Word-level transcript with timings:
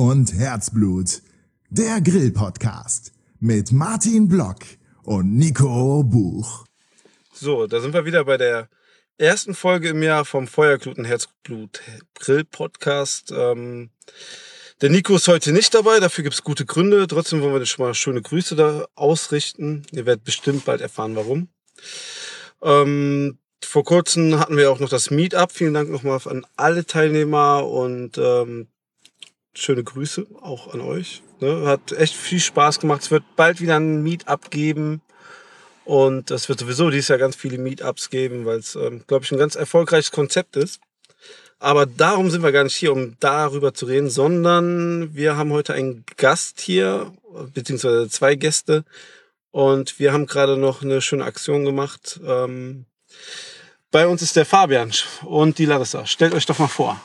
Und 0.00 0.32
Herzblut. 0.32 1.22
Der 1.70 2.00
Grill-Podcast 2.00 3.12
mit 3.40 3.72
Martin 3.72 4.28
Block 4.28 4.58
und 5.02 5.36
Nico 5.36 6.04
Buch. 6.04 6.66
So, 7.32 7.66
da 7.66 7.80
sind 7.80 7.94
wir 7.94 8.04
wieder 8.04 8.24
bei 8.24 8.36
der 8.36 8.68
ersten 9.16 9.56
Folge 9.56 9.88
im 9.88 10.00
Jahr 10.00 10.24
vom 10.24 10.46
Feuerglut 10.46 10.98
und 10.98 11.04
Herzblut 11.04 11.80
Grill-Podcast. 12.14 13.32
Ähm, 13.36 13.90
der 14.80 14.90
Nico 14.90 15.16
ist 15.16 15.26
heute 15.26 15.50
nicht 15.50 15.74
dabei, 15.74 15.98
dafür 15.98 16.22
gibt 16.22 16.34
es 16.34 16.44
gute 16.44 16.64
Gründe. 16.64 17.08
Trotzdem 17.08 17.42
wollen 17.42 17.54
wir 17.54 17.66
schon 17.66 17.84
mal 17.84 17.92
schöne 17.92 18.22
Grüße 18.22 18.54
da 18.54 18.86
ausrichten. 18.94 19.84
Ihr 19.90 20.06
werdet 20.06 20.22
bestimmt 20.22 20.64
bald 20.64 20.80
erfahren, 20.80 21.16
warum. 21.16 21.48
Ähm, 22.62 23.40
vor 23.64 23.82
kurzem 23.82 24.38
hatten 24.38 24.56
wir 24.56 24.70
auch 24.70 24.78
noch 24.78 24.90
das 24.90 25.10
Meetup. 25.10 25.50
Vielen 25.50 25.74
Dank 25.74 25.90
nochmal 25.90 26.20
an 26.26 26.46
alle 26.54 26.86
Teilnehmer 26.86 27.66
und 27.66 28.16
ähm, 28.16 28.68
schöne 29.58 29.84
Grüße 29.84 30.26
auch 30.40 30.72
an 30.72 30.80
euch. 30.80 31.22
Ne? 31.40 31.66
Hat 31.66 31.92
echt 31.92 32.14
viel 32.14 32.40
Spaß 32.40 32.80
gemacht. 32.80 33.02
Es 33.02 33.10
wird 33.10 33.24
bald 33.36 33.60
wieder 33.60 33.76
ein 33.76 34.02
Meetup 34.02 34.50
geben. 34.50 35.02
Und 35.84 36.30
es 36.30 36.48
wird 36.48 36.60
sowieso 36.60 36.90
dieses 36.90 37.08
Jahr 37.08 37.18
ganz 37.18 37.34
viele 37.34 37.58
Meetups 37.58 38.10
geben, 38.10 38.44
weil 38.44 38.58
es, 38.58 38.74
ähm, 38.76 39.04
glaube 39.06 39.24
ich, 39.24 39.32
ein 39.32 39.38
ganz 39.38 39.54
erfolgreiches 39.54 40.10
Konzept 40.10 40.56
ist. 40.56 40.80
Aber 41.58 41.86
darum 41.86 42.30
sind 42.30 42.42
wir 42.42 42.52
gar 42.52 42.64
nicht 42.64 42.76
hier, 42.76 42.92
um 42.92 43.16
darüber 43.20 43.74
zu 43.74 43.86
reden, 43.86 44.10
sondern 44.10 45.14
wir 45.14 45.36
haben 45.36 45.50
heute 45.50 45.74
einen 45.74 46.04
Gast 46.16 46.60
hier, 46.60 47.12
beziehungsweise 47.54 48.08
zwei 48.08 48.34
Gäste. 48.34 48.84
Und 49.50 49.98
wir 49.98 50.12
haben 50.12 50.26
gerade 50.26 50.56
noch 50.56 50.82
eine 50.82 51.00
schöne 51.00 51.24
Aktion 51.24 51.64
gemacht. 51.64 52.20
Ähm, 52.24 52.84
bei 53.90 54.06
uns 54.06 54.20
ist 54.20 54.36
der 54.36 54.44
Fabian 54.44 54.92
und 55.24 55.58
die 55.58 55.64
Larissa. 55.64 56.04
Stellt 56.06 56.34
euch 56.34 56.46
doch 56.46 56.58
mal 56.58 56.68
vor. 56.68 57.00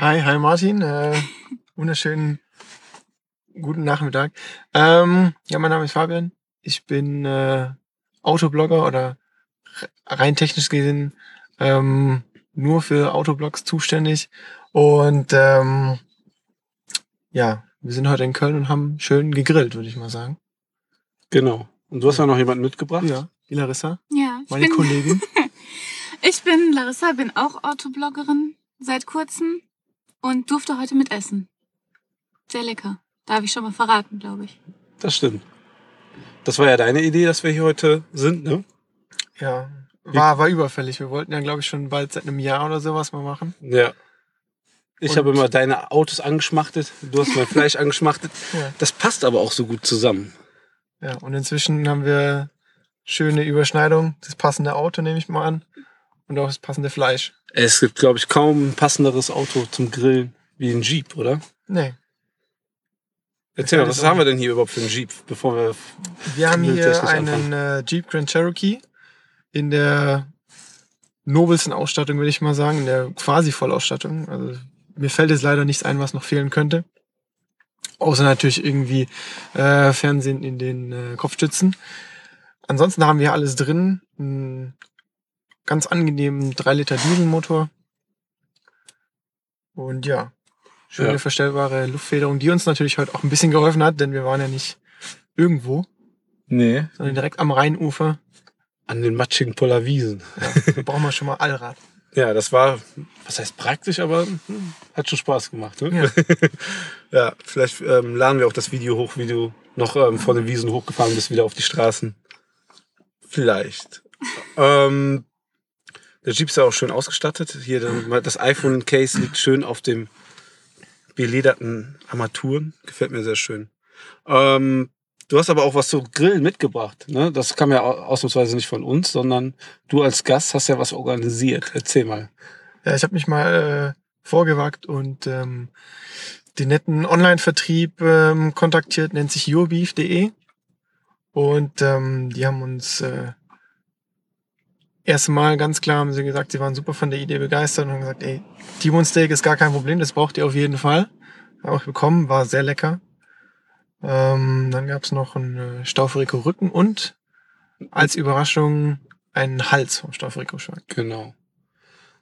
Hi, 0.00 0.22
hi 0.22 0.38
Martin. 0.38 0.82
Äh, 0.82 1.14
wunderschönen 1.78 2.40
guten 3.62 3.84
Nachmittag. 3.84 4.32
Ähm, 4.74 5.32
ja, 5.46 5.60
mein 5.60 5.70
Name 5.70 5.84
ist 5.84 5.92
Fabian. 5.92 6.32
Ich 6.60 6.86
bin 6.86 7.24
äh, 7.24 7.70
Autoblogger 8.20 8.84
oder 8.84 9.16
rein 10.04 10.34
technisch 10.34 10.68
gesehen 10.68 11.12
ähm, 11.60 12.24
nur 12.52 12.82
für 12.82 13.14
Autoblogs 13.14 13.62
zuständig. 13.62 14.28
Und 14.72 15.32
ähm, 15.32 16.00
ja, 17.30 17.62
wir 17.80 17.92
sind 17.92 18.08
heute 18.08 18.24
in 18.24 18.32
Köln 18.32 18.56
und 18.56 18.68
haben 18.68 18.98
schön 18.98 19.32
gegrillt, 19.32 19.76
würde 19.76 19.88
ich 19.88 19.96
mal 19.96 20.10
sagen. 20.10 20.36
Genau. 21.30 21.68
Und 21.90 22.02
du 22.02 22.08
hast 22.08 22.18
ja 22.18 22.26
noch 22.26 22.38
jemanden 22.38 22.64
mitgebracht? 22.64 23.04
Ja, 23.04 23.28
die 23.48 23.54
Larissa. 23.54 24.00
Ja, 24.10 24.40
ich 24.44 24.50
Meine 24.50 24.66
bin, 24.66 24.74
Kollegin. 24.74 25.20
ich 26.22 26.42
bin 26.42 26.72
Larissa, 26.72 27.12
bin 27.12 27.36
auch 27.36 27.62
Autobloggerin 27.62 28.56
seit 28.80 29.06
kurzem 29.06 29.62
und 30.20 30.50
durfte 30.50 30.76
heute 30.76 30.96
mitessen. 30.96 31.48
Sehr 32.50 32.62
lecker. 32.62 33.00
Darf 33.26 33.44
ich 33.44 33.52
schon 33.52 33.62
mal 33.62 33.72
verraten, 33.72 34.18
glaube 34.18 34.44
ich. 34.44 34.60
Das 35.00 35.14
stimmt. 35.14 35.42
Das 36.44 36.58
war 36.58 36.66
ja 36.66 36.76
deine 36.76 37.02
Idee, 37.02 37.26
dass 37.26 37.42
wir 37.42 37.50
hier 37.50 37.64
heute 37.64 38.02
sind, 38.12 38.44
ne? 38.44 38.64
Ja, 39.38 39.70
war, 40.04 40.38
war 40.38 40.48
überfällig. 40.48 40.98
Wir 41.00 41.10
wollten 41.10 41.32
ja, 41.32 41.40
glaube 41.40 41.60
ich, 41.60 41.66
schon 41.66 41.90
bald 41.90 42.12
seit 42.12 42.22
einem 42.22 42.38
Jahr 42.38 42.64
oder 42.64 42.80
sowas 42.80 43.12
mal 43.12 43.22
machen. 43.22 43.54
Ja. 43.60 43.92
Ich 45.00 45.16
habe 45.16 45.30
immer 45.30 45.48
deine 45.48 45.92
Autos 45.92 46.18
angeschmachtet, 46.18 46.90
du 47.02 47.20
hast 47.20 47.36
mein 47.36 47.46
Fleisch 47.46 47.76
angeschmachtet. 47.76 48.32
Ja. 48.52 48.72
Das 48.78 48.90
passt 48.90 49.24
aber 49.24 49.40
auch 49.40 49.52
so 49.52 49.66
gut 49.66 49.86
zusammen. 49.86 50.32
Ja, 51.00 51.16
und 51.18 51.34
inzwischen 51.34 51.88
haben 51.88 52.04
wir 52.04 52.50
schöne 53.04 53.44
Überschneidung. 53.44 54.16
Das 54.22 54.34
passende 54.34 54.74
Auto 54.74 55.02
nehme 55.02 55.18
ich 55.18 55.28
mal 55.28 55.44
an. 55.44 55.64
Und 56.26 56.38
auch 56.38 56.46
das 56.46 56.58
passende 56.58 56.90
Fleisch. 56.90 57.34
Es 57.52 57.80
gibt, 57.80 57.94
glaube 57.94 58.18
ich, 58.18 58.28
kaum 58.28 58.70
ein 58.70 58.74
passenderes 58.74 59.30
Auto 59.30 59.66
zum 59.70 59.90
Grillen 59.90 60.34
wie 60.56 60.72
ein 60.72 60.82
Jeep, 60.82 61.16
oder? 61.16 61.40
Nee. 61.68 61.94
Erzähl 63.58 63.80
mal, 63.80 63.88
was 63.88 64.04
haben 64.04 64.18
wir 64.18 64.24
denn 64.24 64.38
hier 64.38 64.52
überhaupt 64.52 64.70
für 64.70 64.80
einen 64.80 64.88
Jeep, 64.88 65.10
bevor 65.26 65.56
wir. 65.56 65.74
Wir 66.36 66.48
haben 66.48 66.62
hier 66.62 67.02
einen 67.08 67.52
äh, 67.52 67.82
Jeep 67.84 68.08
Grand 68.08 68.30
Cherokee 68.30 68.78
in 69.50 69.70
der 69.70 70.28
nobelsten 71.24 71.72
Ausstattung, 71.72 72.18
würde 72.18 72.28
ich 72.28 72.40
mal 72.40 72.54
sagen, 72.54 72.78
in 72.78 72.86
der 72.86 73.10
quasi 73.16 73.50
Vollausstattung. 73.50 74.28
Also 74.28 74.56
mir 74.94 75.10
fällt 75.10 75.30
jetzt 75.30 75.42
leider 75.42 75.64
nichts 75.64 75.82
ein, 75.82 75.98
was 75.98 76.14
noch 76.14 76.22
fehlen 76.22 76.50
könnte. 76.50 76.84
Außer 77.98 78.22
natürlich 78.22 78.64
irgendwie 78.64 79.08
äh, 79.54 79.92
Fernsehen 79.92 80.44
in 80.44 80.58
den 80.60 80.92
äh, 80.92 81.16
Kopfstützen. 81.16 81.74
Ansonsten 82.68 83.04
haben 83.04 83.18
wir 83.18 83.32
alles 83.32 83.56
drin. 83.56 84.02
Einen 84.20 84.74
ganz 85.66 85.88
angenehmen 85.88 86.54
3 86.54 86.74
Liter 86.74 86.96
Dieselmotor. 86.96 87.70
Und 89.74 90.06
ja, 90.06 90.30
schöne 90.88 91.12
Ja. 91.12 91.18
verstellbare 91.18 91.86
Luftfederung, 91.86 92.38
die 92.38 92.50
uns 92.50 92.66
natürlich 92.66 92.98
heute 92.98 93.14
auch 93.14 93.22
ein 93.22 93.30
bisschen 93.30 93.50
geholfen 93.50 93.82
hat, 93.82 94.00
denn 94.00 94.12
wir 94.12 94.24
waren 94.24 94.40
ja 94.40 94.48
nicht 94.48 94.78
irgendwo, 95.36 95.84
Nee. 96.46 96.86
sondern 96.96 97.14
direkt 97.14 97.38
am 97.38 97.50
Rheinufer. 97.50 98.18
An 98.86 99.02
den 99.02 99.14
matschigen 99.16 99.54
Pollerwiesen. 99.54 100.22
Ja, 100.40 100.72
da 100.72 100.82
brauchen 100.82 101.02
wir 101.02 101.12
schon 101.12 101.26
mal 101.26 101.34
Allrad. 101.34 101.76
Ja, 102.14 102.32
das 102.32 102.52
war, 102.52 102.80
was 103.26 103.38
heißt 103.38 103.58
praktisch, 103.58 104.00
aber 104.00 104.26
hm, 104.26 104.72
hat 104.94 105.08
schon 105.10 105.18
Spaß 105.18 105.50
gemacht. 105.50 105.82
Ne? 105.82 106.10
Ja. 106.16 106.24
Ja, 107.10 107.34
vielleicht 107.44 107.82
ähm, 107.82 108.16
laden 108.16 108.38
wir 108.38 108.46
auch 108.46 108.52
das 108.52 108.72
Video 108.72 108.96
hoch, 108.96 109.16
wie 109.16 109.26
du 109.26 109.52
noch 109.76 109.94
ähm, 109.94 110.18
von 110.18 110.34
den 110.36 110.46
Wiesen 110.46 110.70
hochgefahren 110.72 111.14
bist, 111.14 111.30
wieder 111.30 111.44
auf 111.44 111.52
die 111.54 111.62
Straßen. 111.62 112.14
Vielleicht. 113.26 114.02
ähm, 114.56 115.24
der 116.24 116.32
Jeep 116.32 116.48
ist 116.48 116.56
ja 116.56 116.64
auch 116.64 116.72
schön 116.72 116.90
ausgestattet. 116.90 117.56
Hier 117.62 117.80
dann, 117.80 118.10
das 118.22 118.40
iPhone-Case 118.40 119.18
liegt 119.20 119.36
schön 119.36 119.62
auf 119.62 119.80
dem 119.82 120.08
belederten 121.18 121.98
Armaturen. 122.08 122.74
Gefällt 122.86 123.10
mir 123.10 123.24
sehr 123.24 123.34
schön. 123.34 123.68
Ähm, 124.26 124.90
du 125.26 125.36
hast 125.38 125.50
aber 125.50 125.64
auch 125.64 125.74
was 125.74 125.88
zu 125.88 126.04
Grillen 126.04 126.44
mitgebracht. 126.44 127.06
Ne? 127.08 127.32
Das 127.32 127.56
kam 127.56 127.72
ja 127.72 127.82
au- 127.82 127.98
ausnahmsweise 128.04 128.54
nicht 128.54 128.68
von 128.68 128.84
uns, 128.84 129.10
sondern 129.10 129.54
du 129.88 130.02
als 130.02 130.22
Gast 130.22 130.54
hast 130.54 130.68
ja 130.68 130.78
was 130.78 130.92
organisiert. 130.92 131.72
Erzähl 131.74 132.04
mal. 132.04 132.30
Ja, 132.84 132.94
ich 132.94 133.02
habe 133.02 133.14
mich 133.14 133.26
mal 133.26 133.94
äh, 133.96 134.00
vorgewagt 134.22 134.86
und 134.86 135.26
ähm, 135.26 135.70
den 136.60 136.68
netten 136.68 137.04
Online-Vertrieb 137.04 138.00
ähm, 138.00 138.54
kontaktiert, 138.54 139.12
nennt 139.12 139.32
sich 139.32 139.48
yourbeef.de. 139.48 140.30
Und 141.32 141.82
ähm, 141.82 142.30
die 142.30 142.46
haben 142.46 142.62
uns 142.62 143.00
äh, 143.00 143.32
erste 145.08 145.32
Mal 145.32 145.56
ganz 145.56 145.80
klar 145.80 145.98
haben 145.98 146.12
sie 146.12 146.22
gesagt, 146.22 146.52
sie 146.52 146.60
waren 146.60 146.74
super 146.74 146.94
von 146.94 147.10
der 147.10 147.18
Idee 147.18 147.38
begeistert 147.38 147.86
und 147.86 147.92
haben 147.92 148.00
gesagt, 148.00 148.22
ey, 148.22 148.42
T-Bone 148.80 149.04
Steak 149.04 149.30
ist 149.30 149.42
gar 149.42 149.56
kein 149.56 149.72
Problem, 149.72 149.98
das 149.98 150.12
braucht 150.12 150.36
ihr 150.36 150.46
auf 150.46 150.54
jeden 150.54 150.76
Fall. 150.76 151.08
Haben 151.62 151.76
auch 151.76 151.84
bekommen, 151.84 152.28
war 152.28 152.44
sehr 152.44 152.62
lecker. 152.62 153.00
Ähm, 154.02 154.70
dann 154.70 154.86
gab's 154.86 155.10
noch 155.10 155.34
einen 155.34 155.80
äh, 155.80 155.84
Staufrico 155.84 156.38
Rücken 156.38 156.70
und 156.70 157.16
als 157.90 158.14
Überraschung 158.14 158.98
einen 159.32 159.72
Hals 159.72 159.98
vom 159.98 160.12
Staufrico 160.12 160.58
Schwein. 160.58 160.82
Genau. 160.88 161.34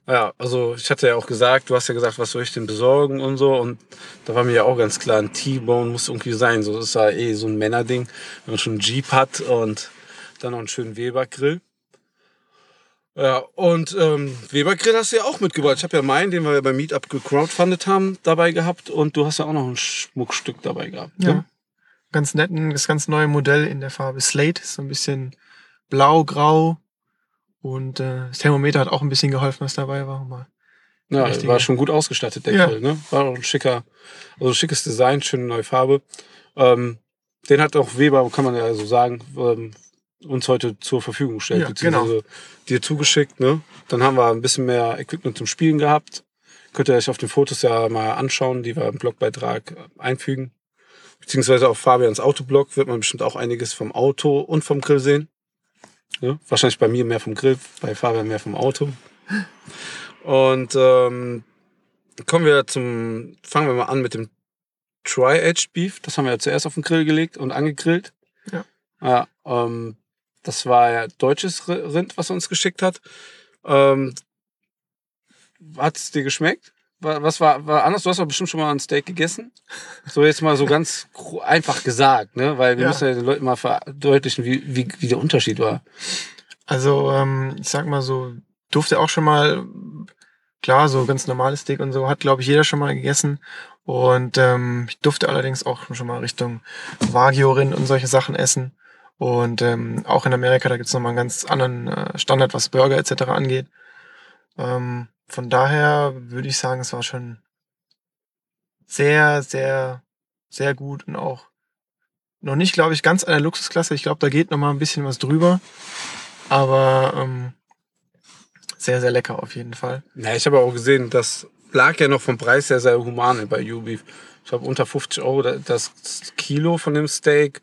Ja, 0.07 0.31
also 0.37 0.73
ich 0.75 0.89
hatte 0.89 1.07
ja 1.07 1.15
auch 1.15 1.27
gesagt, 1.27 1.69
du 1.69 1.75
hast 1.75 1.89
ja 1.89 1.93
gesagt, 1.93 2.17
was 2.17 2.31
soll 2.31 2.43
ich 2.43 2.53
denn 2.53 2.65
besorgen 2.65 3.19
und 3.19 3.35
so. 3.35 3.53
Und 3.53 3.79
da 4.25 4.33
war 4.33 4.45
mir 4.45 4.53
ja 4.53 4.63
auch 4.63 4.77
ganz 4.77 4.99
klar, 4.99 5.19
ein 5.19 5.33
T-Bone 5.33 5.91
muss 5.91 6.07
irgendwie 6.07 6.31
sein. 6.31 6.63
So, 6.63 6.75
das 6.75 6.85
ist 6.85 6.95
ja 6.95 7.09
eh 7.09 7.33
so 7.33 7.47
ein 7.47 7.57
Männerding, 7.57 8.07
wenn 8.45 8.53
man 8.53 8.57
schon 8.57 8.73
einen 8.73 8.79
Jeep 8.79 9.11
hat 9.11 9.41
und 9.41 9.91
dann 10.39 10.51
noch 10.51 10.59
einen 10.59 10.69
schönen 10.69 10.95
Weber-Grill. 10.95 11.59
Ja, 13.17 13.39
und 13.55 13.97
ähm, 13.99 14.37
Weber-Grill 14.51 14.95
hast 14.95 15.11
du 15.11 15.15
ja 15.15 15.23
auch 15.23 15.39
mitgebracht. 15.39 15.77
Ich 15.77 15.83
habe 15.83 15.97
ja 15.97 16.03
meinen, 16.03 16.29
den 16.29 16.43
wir 16.43 16.53
ja 16.53 16.61
beim 16.61 16.77
Meetup 16.77 17.09
gecrowdfundet 17.09 17.87
haben, 17.87 18.19
dabei 18.21 18.51
gehabt. 18.51 18.91
Und 18.91 19.17
du 19.17 19.25
hast 19.25 19.39
ja 19.39 19.45
auch 19.45 19.53
noch 19.53 19.67
ein 19.67 19.75
Schmuckstück 19.75 20.61
dabei 20.61 20.89
gehabt. 20.89 21.13
Ja. 21.17 21.33
Ne? 21.33 21.45
Ganz 22.11 22.35
nett, 22.35 22.51
das 22.53 22.87
ganz 22.87 23.07
neue 23.07 23.27
Modell 23.27 23.65
in 23.65 23.81
der 23.81 23.89
Farbe 23.89 24.21
Slate, 24.21 24.61
so 24.63 24.83
ein 24.83 24.87
bisschen 24.87 25.35
blau, 25.89 26.23
grau. 26.25 26.77
Und 27.61 27.99
äh, 27.99 28.27
das 28.29 28.37
Thermometer 28.37 28.79
hat 28.79 28.87
auch 28.87 29.01
ein 29.01 29.09
bisschen 29.09 29.31
geholfen, 29.31 29.61
was 29.61 29.73
dabei 29.73 30.05
war. 30.05 30.23
Mal. 30.23 30.47
Ja, 31.09 31.25
Richtige. 31.25 31.47
war 31.47 31.59
schon 31.59 31.75
gut 31.75 31.89
ausgestattet, 31.89 32.45
der 32.45 32.53
Ja. 32.53 32.65
Grill, 32.67 32.81
ne? 32.81 32.99
War 33.09 33.25
auch 33.25 33.35
ein 33.35 33.43
schicker, 33.43 33.83
also 34.35 34.49
ein 34.49 34.53
schickes 34.55 34.83
Design, 34.83 35.23
schöne 35.23 35.45
neue 35.45 35.63
Farbe. 35.63 36.03
Ähm, 36.55 36.99
den 37.49 37.61
hat 37.61 37.75
auch 37.75 37.97
Weber, 37.97 38.29
kann 38.29 38.45
man 38.45 38.55
ja 38.55 38.71
so 38.75 38.85
sagen, 38.85 39.23
ähm, 39.35 39.71
uns 40.25 40.47
heute 40.47 40.79
zur 40.79 41.01
Verfügung 41.01 41.35
gestellt, 41.37 41.61
Ja, 41.61 41.67
beziehungsweise 41.69 42.23
dir 42.69 42.81
zugeschickt, 42.81 43.39
ne? 43.39 43.61
Dann 43.87 44.03
haben 44.03 44.17
wir 44.17 44.29
ein 44.31 44.41
bisschen 44.41 44.65
mehr 44.65 44.99
Equipment 44.99 45.37
zum 45.37 45.47
Spielen 45.47 45.77
gehabt. 45.77 46.23
Könnt 46.73 46.89
ihr 46.89 46.95
euch 46.95 47.09
auf 47.09 47.17
den 47.17 47.29
Fotos 47.29 47.61
ja 47.61 47.87
mal 47.89 48.13
anschauen, 48.13 48.63
die 48.63 48.75
wir 48.75 48.87
im 48.87 48.97
Blogbeitrag 48.97 49.75
einfügen. 49.97 50.51
Beziehungsweise 51.19 51.69
auf 51.69 51.77
Fabians 51.77 52.19
Autoblog 52.19 52.77
wird 52.77 52.87
man 52.87 52.99
bestimmt 52.99 53.23
auch 53.23 53.35
einiges 53.35 53.73
vom 53.73 53.91
Auto 53.91 54.39
und 54.39 54.63
vom 54.63 54.81
Grill 54.81 54.99
sehen. 54.99 55.29
Ne? 56.21 56.39
Wahrscheinlich 56.47 56.79
bei 56.79 56.87
mir 56.87 57.05
mehr 57.05 57.19
vom 57.19 57.35
Grill, 57.35 57.57
bei 57.81 57.95
Fabian 57.95 58.27
mehr 58.27 58.39
vom 58.39 58.55
Auto. 58.55 58.89
Und 60.23 60.75
ähm, 60.75 61.43
kommen 62.25 62.45
wir 62.45 62.67
zum, 62.67 63.37
fangen 63.43 63.67
wir 63.67 63.73
mal 63.73 63.85
an 63.85 64.01
mit 64.01 64.13
dem 64.13 64.29
Tri-Edge 65.03 65.67
Beef. 65.73 65.99
Das 66.01 66.17
haben 66.17 66.25
wir 66.25 66.31
ja 66.31 66.39
zuerst 66.39 66.65
auf 66.65 66.73
den 66.73 66.83
Grill 66.83 67.05
gelegt 67.05 67.37
und 67.37 67.51
angegrillt. 67.51 68.13
Ja. 68.51 68.65
Ja, 69.01 69.27
ähm, 69.45 69.97
das 70.47 70.65
war 70.65 70.91
ja 70.91 71.07
deutsches 71.17 71.63
Ri- 71.67 71.93
Rind, 71.93 72.17
was 72.17 72.29
er 72.29 72.35
uns 72.35 72.49
geschickt 72.49 72.81
hat. 72.81 73.01
Ähm, 73.65 74.13
hat 75.77 75.97
es 75.97 76.11
dir 76.11 76.23
geschmeckt? 76.23 76.73
Wa- 76.99 77.21
Was 77.21 77.39
war, 77.39 77.65
war 77.65 77.83
anders? 77.83 78.03
Du 78.03 78.09
hast 78.09 78.17
doch 78.19 78.25
bestimmt 78.25 78.49
schon 78.49 78.59
mal 78.59 78.71
ein 78.71 78.79
Steak 78.79 79.05
gegessen. 79.05 79.51
So 80.05 80.23
jetzt 80.23 80.41
mal 80.41 80.57
so 80.57 80.65
ganz 80.65 81.07
einfach 81.43 81.83
gesagt, 81.83 82.35
ne? 82.35 82.57
Weil 82.57 82.77
wir 82.77 82.83
Ja. 82.83 82.89
müssen 82.89 83.07
ja 83.07 83.13
den 83.13 83.25
Leuten 83.25 83.45
mal 83.45 83.55
verdeutlichen, 83.55 84.45
wie, 84.45 84.63
wie, 84.65 84.87
wie 84.99 85.07
der 85.07 85.19
Unterschied 85.19 85.59
war. 85.59 85.81
Also, 86.65 87.11
ähm, 87.11 87.55
ich 87.59 87.69
sag 87.69 87.85
mal 87.85 88.01
so, 88.01 88.33
durfte 88.71 88.99
auch 88.99 89.09
schon 89.09 89.23
mal, 89.23 89.63
klar, 90.63 90.89
so 90.89 91.05
ganz 91.05 91.27
normales 91.27 91.61
Steak 91.61 91.79
und 91.79 91.93
so, 91.93 92.09
hat, 92.09 92.19
glaube 92.19 92.41
ich, 92.41 92.47
jeder 92.47 92.63
schon 92.63 92.79
mal 92.79 92.93
gegessen. 92.93 93.39
Und 93.85 94.37
ähm, 94.37 94.87
ich 94.89 94.99
durfte 94.99 95.29
allerdings 95.29 95.65
auch 95.65 95.93
schon 95.95 96.07
mal 96.07 96.19
Richtung 96.19 96.61
Wagyu-Rind 97.11 97.73
und 97.73 97.85
solche 97.85 98.07
Sachen 98.07 98.35
essen. 98.35 98.73
Und 99.17 99.61
ähm, 99.63 100.05
auch 100.05 100.25
in 100.25 100.33
Amerika, 100.33 100.69
da 100.69 100.77
gibt's 100.77 100.93
noch 100.93 100.99
nochmal 100.99 101.11
einen 101.11 101.17
ganz 101.17 101.45
anderen 101.45 101.87
äh, 101.87 102.17
Standard, 102.19 102.53
was 102.53 102.69
Burger 102.69 102.97
etc. 102.97 103.23
angeht. 103.23 103.67
Ähm, 104.57 105.07
von 105.27 105.49
daher 105.49 106.13
würde 106.15 106.47
ich 106.47 106.57
sagen, 106.57 106.81
es 106.81 106.93
war 106.93 107.03
schon 107.03 107.39
sehr, 108.85 109.41
sehr, 109.41 110.03
sehr 110.49 110.73
gut 110.73 111.07
und 111.07 111.15
auch 111.15 111.45
noch 112.41 112.55
nicht, 112.55 112.73
glaube 112.73 112.93
ich, 112.93 113.01
ganz 113.01 113.23
an 113.23 113.31
der 113.31 113.41
Luxusklasse. 113.41 113.95
Ich 113.95 114.03
glaube, 114.03 114.19
da 114.19 114.29
geht 114.29 114.51
noch 114.51 114.57
mal 114.57 114.69
ein 114.69 114.79
bisschen 114.79 115.03
was 115.03 115.17
drüber. 115.17 115.59
Aber 116.49 117.13
ähm, 117.15 117.53
sehr, 118.77 119.01
sehr 119.01 119.11
lecker 119.11 119.41
auf 119.41 119.55
jeden 119.55 119.73
Fall. 119.73 120.03
Ja, 120.15 120.35
ich 120.35 120.45
habe 120.45 120.59
auch 120.59 120.71
gesehen, 120.71 121.09
das 121.09 121.47
lag 121.71 121.99
ja 121.99 122.07
noch 122.07 122.21
vom 122.21 122.37
Preis 122.37 122.69
her 122.69 122.79
sehr 122.79 122.97
human 123.03 123.47
bei 123.49 123.61
U-Beef. 123.73 124.03
Ich 124.43 124.49
glaube, 124.49 124.65
unter 124.65 124.85
50 124.85 125.23
Euro 125.23 125.41
da- 125.41 125.57
das 125.57 125.91
Kilo 126.37 126.77
von 126.77 126.93
dem 126.93 127.07
Steak. 127.07 127.61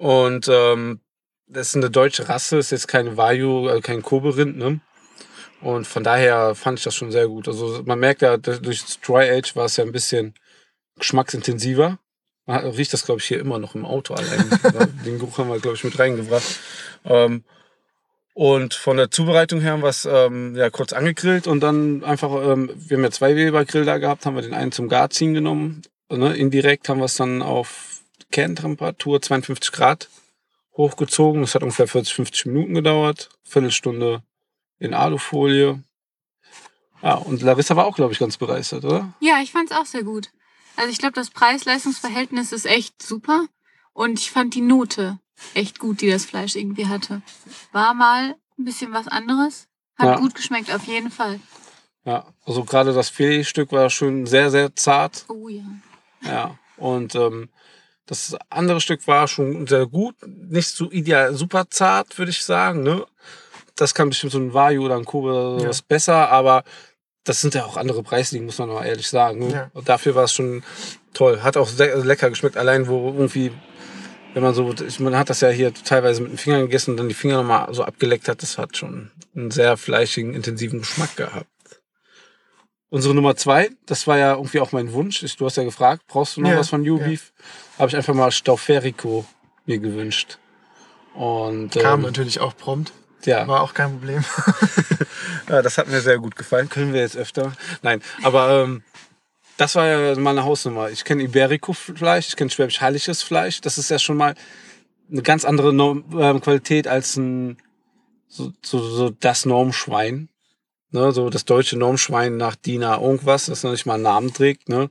Und 0.00 0.48
ähm, 0.50 1.00
das 1.46 1.68
ist 1.68 1.76
eine 1.76 1.90
deutsche 1.90 2.26
Rasse, 2.26 2.56
ist 2.56 2.70
jetzt 2.70 2.88
keine 2.88 3.18
Wagyu, 3.18 3.68
also 3.68 3.82
kein 3.82 4.00
Kobe-Rind, 4.00 4.56
ne? 4.56 4.80
Und 5.60 5.86
von 5.86 6.02
daher 6.02 6.54
fand 6.54 6.78
ich 6.78 6.84
das 6.86 6.94
schon 6.94 7.12
sehr 7.12 7.28
gut. 7.28 7.46
Also 7.46 7.82
man 7.84 7.98
merkt 7.98 8.22
ja, 8.22 8.38
durch 8.38 8.80
das 8.80 8.98
Dry 9.00 9.28
Age 9.30 9.54
war 9.56 9.66
es 9.66 9.76
ja 9.76 9.84
ein 9.84 9.92
bisschen 9.92 10.32
geschmacksintensiver. 10.98 11.98
Man 12.46 12.56
hat- 12.56 12.78
riecht 12.78 12.94
das, 12.94 13.04
glaube 13.04 13.20
ich, 13.20 13.26
hier 13.26 13.40
immer 13.40 13.58
noch 13.58 13.74
im 13.74 13.84
Auto 13.84 14.14
allein. 14.14 14.48
Den 15.04 15.18
Geruch 15.18 15.36
haben 15.36 15.50
wir, 15.50 15.60
glaube 15.60 15.76
ich, 15.76 15.84
mit 15.84 15.98
reingebracht. 15.98 16.58
Ähm, 17.04 17.44
und 18.32 18.72
von 18.72 18.96
der 18.96 19.10
Zubereitung 19.10 19.60
her 19.60 19.72
haben 19.72 19.82
wir 19.82 19.90
es 19.90 20.06
ähm, 20.10 20.56
ja, 20.56 20.70
kurz 20.70 20.94
angegrillt 20.94 21.46
und 21.46 21.60
dann 21.60 22.04
einfach, 22.04 22.30
ähm, 22.30 22.70
wir 22.74 22.96
haben 22.96 23.04
ja 23.04 23.10
zwei 23.10 23.36
Weber-Grill 23.36 23.84
da 23.84 23.98
gehabt, 23.98 24.24
haben 24.24 24.34
wir 24.36 24.42
den 24.42 24.54
einen 24.54 24.72
zum 24.72 24.88
Garziehen 24.88 25.34
genommen. 25.34 25.82
Ne? 26.08 26.34
Indirekt 26.34 26.88
haben 26.88 27.00
wir 27.00 27.04
es 27.04 27.16
dann 27.16 27.42
auf 27.42 27.99
Kerntemperatur 28.30 29.20
52 29.20 29.72
Grad 29.72 30.08
hochgezogen. 30.76 31.42
Das 31.42 31.54
hat 31.54 31.62
ungefähr 31.62 31.88
40, 31.88 32.14
50 32.14 32.46
Minuten 32.46 32.74
gedauert. 32.74 33.30
Viertelstunde 33.44 34.22
in 34.78 34.94
Alufolie. 34.94 35.82
Ja, 37.02 37.14
und 37.14 37.42
Larissa 37.42 37.76
war 37.76 37.86
auch, 37.86 37.96
glaube 37.96 38.12
ich, 38.12 38.18
ganz 38.18 38.36
begeistert, 38.36 38.84
oder? 38.84 39.12
Ja, 39.20 39.40
ich 39.42 39.52
fand's 39.52 39.72
auch 39.72 39.86
sehr 39.86 40.02
gut. 40.02 40.30
Also 40.76 40.90
ich 40.90 40.98
glaube, 40.98 41.14
das 41.14 41.30
Preis-Leistungs-Verhältnis 41.30 42.52
ist 42.52 42.66
echt 42.66 43.02
super. 43.02 43.46
Und 43.92 44.18
ich 44.18 44.30
fand 44.30 44.54
die 44.54 44.60
Note 44.60 45.18
echt 45.54 45.78
gut, 45.78 46.00
die 46.00 46.10
das 46.10 46.24
Fleisch 46.24 46.56
irgendwie 46.56 46.86
hatte. 46.86 47.22
War 47.72 47.94
mal 47.94 48.36
ein 48.58 48.64
bisschen 48.64 48.92
was 48.92 49.08
anderes. 49.08 49.66
Hat 49.96 50.06
Ja. 50.06 50.16
gut 50.16 50.34
geschmeckt, 50.34 50.72
auf 50.72 50.84
jeden 50.84 51.10
Fall. 51.10 51.40
Ja, 52.04 52.26
also 52.46 52.64
gerade 52.64 52.94
das 52.94 53.10
Filetstück 53.10 53.72
war 53.72 53.90
schon 53.90 54.26
sehr, 54.26 54.50
sehr 54.50 54.74
zart. 54.76 55.24
Oh 55.28 55.48
ja. 55.48 55.64
Ja, 56.22 56.58
und 56.76 57.14
ähm, 57.14 57.48
das 58.10 58.36
andere 58.50 58.80
Stück 58.80 59.06
war 59.06 59.28
schon 59.28 59.66
sehr 59.68 59.86
gut. 59.86 60.16
Nicht 60.26 60.68
so 60.68 60.90
ideal, 60.90 61.32
super 61.34 61.64
zart, 61.70 62.18
würde 62.18 62.30
ich 62.30 62.44
sagen. 62.44 62.82
Ne? 62.82 63.04
Das 63.76 63.94
kann 63.94 64.08
bestimmt 64.08 64.32
so 64.32 64.38
ein 64.38 64.52
Vayu 64.52 64.84
oder 64.84 64.96
ein 64.96 65.04
Kobe 65.04 65.28
oder 65.28 65.52
Ja. 65.54 65.60
sowas 65.60 65.82
besser, 65.82 66.28
aber 66.28 66.64
das 67.24 67.40
sind 67.40 67.54
ja 67.54 67.64
auch 67.64 67.76
andere 67.76 68.02
Preisligen, 68.02 68.46
muss 68.46 68.58
man 68.58 68.68
mal 68.68 68.84
ehrlich 68.84 69.08
sagen. 69.08 69.38
Ne? 69.46 69.52
Ja. 69.52 69.70
Und 69.74 69.88
dafür 69.88 70.14
war 70.16 70.24
es 70.24 70.32
schon 70.32 70.64
toll. 71.14 71.42
Hat 71.42 71.56
auch 71.56 71.68
sehr 71.68 71.96
lecker 72.04 72.30
geschmeckt, 72.30 72.56
allein 72.56 72.88
wo 72.88 73.12
irgendwie, 73.12 73.52
wenn 74.34 74.42
man 74.42 74.54
so, 74.54 74.74
man 74.98 75.16
hat 75.16 75.30
das 75.30 75.40
ja 75.40 75.48
hier 75.48 75.72
teilweise 75.72 76.22
mit 76.22 76.32
den 76.32 76.38
Fingern 76.38 76.62
gegessen 76.62 76.92
und 76.92 76.96
dann 76.96 77.08
die 77.08 77.14
Finger 77.14 77.36
nochmal 77.36 77.72
so 77.72 77.84
abgeleckt 77.84 78.28
hat, 78.28 78.42
das 78.42 78.58
hat 78.58 78.76
schon 78.76 79.10
einen 79.36 79.50
sehr 79.52 79.76
fleischigen, 79.76 80.34
intensiven 80.34 80.80
Geschmack 80.80 81.14
gehabt. 81.16 81.46
Unsere 82.90 83.14
Nummer 83.14 83.36
zwei, 83.36 83.70
das 83.86 84.06
war 84.06 84.18
ja 84.18 84.34
irgendwie 84.34 84.60
auch 84.60 84.72
mein 84.72 84.92
Wunsch. 84.92 85.22
Ich, 85.22 85.36
du 85.36 85.46
hast 85.46 85.56
ja 85.56 85.62
gefragt, 85.62 86.02
brauchst 86.08 86.36
du 86.36 86.40
noch 86.40 86.50
Ja, 86.50 86.58
was 86.58 86.68
von 86.68 86.84
ja. 86.84 86.92
U-Beef? 86.92 87.32
Habe 87.78 87.88
ich 87.88 87.96
einfach 87.96 88.14
mal 88.14 88.32
Stauferico 88.32 89.24
mir 89.64 89.78
gewünscht. 89.78 90.38
Und 91.14 91.70
Kam 91.72 92.00
ähm, 92.00 92.06
natürlich 92.06 92.40
auch 92.40 92.56
prompt. 92.56 92.92
ja, 93.24 93.46
War 93.46 93.62
auch 93.62 93.74
kein 93.74 93.92
Problem. 93.92 94.24
ja, 95.48 95.62
das 95.62 95.78
hat 95.78 95.88
mir 95.88 96.00
sehr 96.00 96.18
gut 96.18 96.34
gefallen. 96.34 96.68
Können 96.68 96.92
wir 96.92 97.00
jetzt 97.00 97.16
öfter? 97.16 97.52
Nein, 97.82 98.02
aber 98.22 98.64
ähm, 98.64 98.82
das 99.56 99.74
war 99.74 99.86
ja 99.86 100.18
meine 100.18 100.44
Hausnummer. 100.44 100.90
Ich 100.90 101.04
kenne 101.04 101.22
Iberico-Fleisch, 101.22 102.28
ich 102.28 102.36
kenne 102.36 102.50
Schwäbisch 102.50 102.80
Heiliges 102.80 103.22
Fleisch. 103.22 103.60
Das 103.60 103.78
ist 103.78 103.90
ja 103.90 103.98
schon 103.98 104.16
mal 104.16 104.34
eine 105.12 105.22
ganz 105.22 105.44
andere 105.44 105.72
Norm, 105.72 106.04
ähm, 106.18 106.40
Qualität 106.40 106.88
als 106.88 107.16
ein 107.16 107.58
so, 108.26 108.52
so, 108.62 108.78
so 108.80 109.10
das 109.10 109.44
Normschwein. 109.44 110.29
Ne, 110.92 111.12
so 111.12 111.30
das 111.30 111.44
deutsche 111.44 111.78
Normschwein 111.78 112.36
nach 112.36 112.56
Dina 112.56 113.00
irgendwas, 113.00 113.46
das 113.46 113.62
noch 113.62 113.70
nicht 113.70 113.86
mal 113.86 113.94
einen 113.94 114.02
Namen 114.02 114.34
trägt. 114.34 114.68
Ne. 114.68 114.90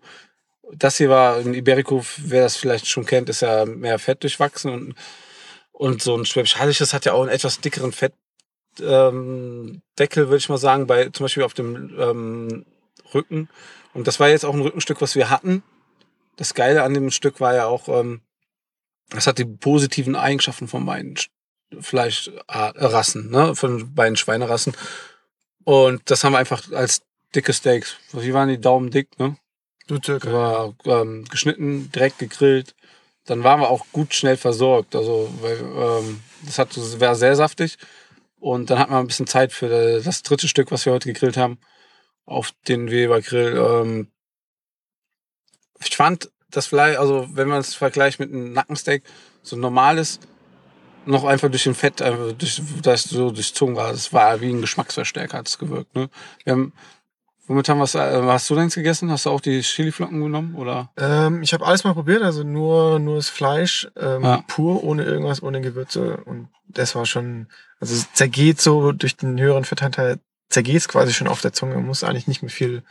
Das 0.71 0.97
hier 0.97 1.09
war 1.09 1.37
ein 1.37 1.53
Iberico, 1.53 2.05
wer 2.17 2.43
das 2.43 2.55
vielleicht 2.55 2.87
schon 2.87 3.05
kennt, 3.05 3.27
ist 3.27 3.41
ja 3.41 3.65
mehr 3.65 3.99
Fett 3.99 4.23
durchwachsen 4.23 4.71
und, 4.71 4.95
und 5.71 6.01
so 6.01 6.15
ein 6.15 6.25
Schwäbisch 6.25 6.57
Heiliges 6.57 6.93
hat 6.93 7.03
ja 7.05 7.13
auch 7.13 7.21
einen 7.21 7.31
etwas 7.31 7.59
dickeren 7.59 7.91
Fett, 7.91 8.13
ähm, 8.79 9.81
würde 9.97 10.37
ich 10.37 10.47
mal 10.47 10.57
sagen, 10.57 10.87
bei 10.87 11.09
zum 11.09 11.25
Beispiel 11.25 11.43
auf 11.43 11.53
dem 11.53 11.93
ähm, 11.99 12.65
Rücken. 13.13 13.49
Und 13.93 14.07
das 14.07 14.19
war 14.21 14.29
jetzt 14.29 14.45
auch 14.45 14.53
ein 14.53 14.61
Rückenstück, 14.61 15.01
was 15.01 15.15
wir 15.15 15.29
hatten. 15.29 15.63
Das 16.37 16.53
Geile 16.53 16.83
an 16.83 16.93
dem 16.93 17.11
Stück 17.11 17.41
war 17.41 17.55
ja 17.55 17.65
auch, 17.65 17.89
ähm, 17.89 18.21
das 19.09 19.27
hat 19.27 19.37
die 19.37 19.45
positiven 19.45 20.15
Eigenschaften 20.15 20.69
von 20.69 20.85
beiden 20.85 21.15
Sch- 21.15 21.29
Fleischrassen, 21.81 23.31
ne? 23.31 23.55
von 23.55 23.93
beiden 23.93 24.15
Schweinerassen. 24.15 24.73
Und 25.69 26.09
das 26.09 26.23
haben 26.23 26.33
wir 26.33 26.39
einfach 26.39 26.71
als 26.71 27.03
dicke 27.35 27.53
Steaks. 27.53 27.95
Wie 28.13 28.33
waren 28.33 28.49
die 28.49 28.59
Daumen 28.59 28.89
dick, 28.89 29.19
ne? 29.19 29.37
Du 29.85 29.99
circa. 30.03 30.33
war 30.33 30.73
ähm, 30.85 31.25
geschnitten, 31.25 31.91
direkt 31.91 32.17
gegrillt. 32.17 32.73
Dann 33.25 33.43
waren 33.43 33.59
wir 33.59 33.69
auch 33.69 33.85
gut 33.91 34.15
schnell 34.15 34.35
versorgt. 34.35 34.95
Also, 34.95 35.31
weil 35.41 35.59
ähm, 35.59 36.21
das 36.41 36.57
hat, 36.57 36.75
war 36.99 37.13
sehr 37.13 37.35
saftig. 37.35 37.77
Und 38.39 38.71
dann 38.71 38.79
hatten 38.79 38.93
wir 38.93 38.97
ein 38.97 39.05
bisschen 39.05 39.27
Zeit 39.27 39.53
für 39.53 40.01
das 40.01 40.23
dritte 40.23 40.47
Stück, 40.47 40.71
was 40.71 40.87
wir 40.87 40.93
heute 40.93 41.13
gegrillt 41.13 41.37
haben, 41.37 41.59
auf 42.25 42.51
den 42.67 42.89
Weber 42.89 43.21
Grill. 43.21 43.55
Ähm, 43.55 44.07
ich 45.85 45.95
fand 45.95 46.31
das 46.49 46.65
Fleisch, 46.65 46.97
also 46.97 47.27
wenn 47.33 47.47
man 47.47 47.59
es 47.59 47.75
vergleicht 47.75 48.19
mit 48.19 48.33
einem 48.33 48.53
Nackensteak, 48.53 49.03
so 49.43 49.55
ein 49.55 49.59
normales, 49.59 50.19
noch 51.09 51.23
einfach 51.23 51.49
durch 51.49 51.63
den 51.63 51.73
Fett, 51.73 52.01
einfach 52.01 52.31
durch, 52.33 52.61
das 52.83 53.03
so 53.03 53.31
durchzogen 53.31 53.75
war. 53.75 53.91
Das 53.91 54.13
war 54.13 54.41
wie 54.41 54.49
ein 54.51 54.61
Geschmacksverstärker, 54.61 55.39
hat 55.39 55.47
es 55.47 55.57
gewirkt. 55.57 55.95
Ne? 55.95 56.09
Wir 56.43 56.53
haben, 56.53 56.73
womit 57.47 57.67
haben 57.67 57.79
wir 57.79 57.95
äh, 57.95 58.23
hast 58.27 58.49
du 58.49 58.55
denn 58.55 58.69
gegessen? 58.69 59.09
Hast 59.09 59.25
du 59.25 59.31
auch 59.31 59.41
die 59.41 59.61
Chiliflocken 59.61 60.21
genommen? 60.21 60.55
Oder? 60.55 60.91
Ähm, 60.97 61.41
ich 61.41 61.53
habe 61.53 61.65
alles 61.65 61.83
mal 61.83 61.93
probiert, 61.93 62.21
also 62.21 62.43
nur, 62.43 62.99
nur 62.99 63.15
das 63.15 63.29
Fleisch, 63.29 63.89
ähm, 63.97 64.23
Ja. 64.23 64.43
pur, 64.47 64.83
ohne 64.83 65.03
irgendwas, 65.03 65.41
ohne 65.41 65.61
Gewürze. 65.61 66.17
Und 66.25 66.49
das 66.67 66.93
war 66.93 67.05
schon, 67.07 67.47
also 67.79 67.95
es 67.95 68.13
zergeht 68.13 68.61
so 68.61 68.91
durch 68.91 69.17
den 69.17 69.39
höheren 69.39 69.65
Fettanteil, 69.65 70.19
zergeht 70.49 70.77
es 70.77 70.87
quasi 70.87 71.13
schon 71.13 71.27
auf 71.27 71.41
der 71.41 71.53
Zunge. 71.53 71.75
Man 71.75 71.87
muss 71.87 72.03
eigentlich 72.03 72.27
nicht 72.27 72.43
mehr 72.43 72.51
viel 72.51 72.83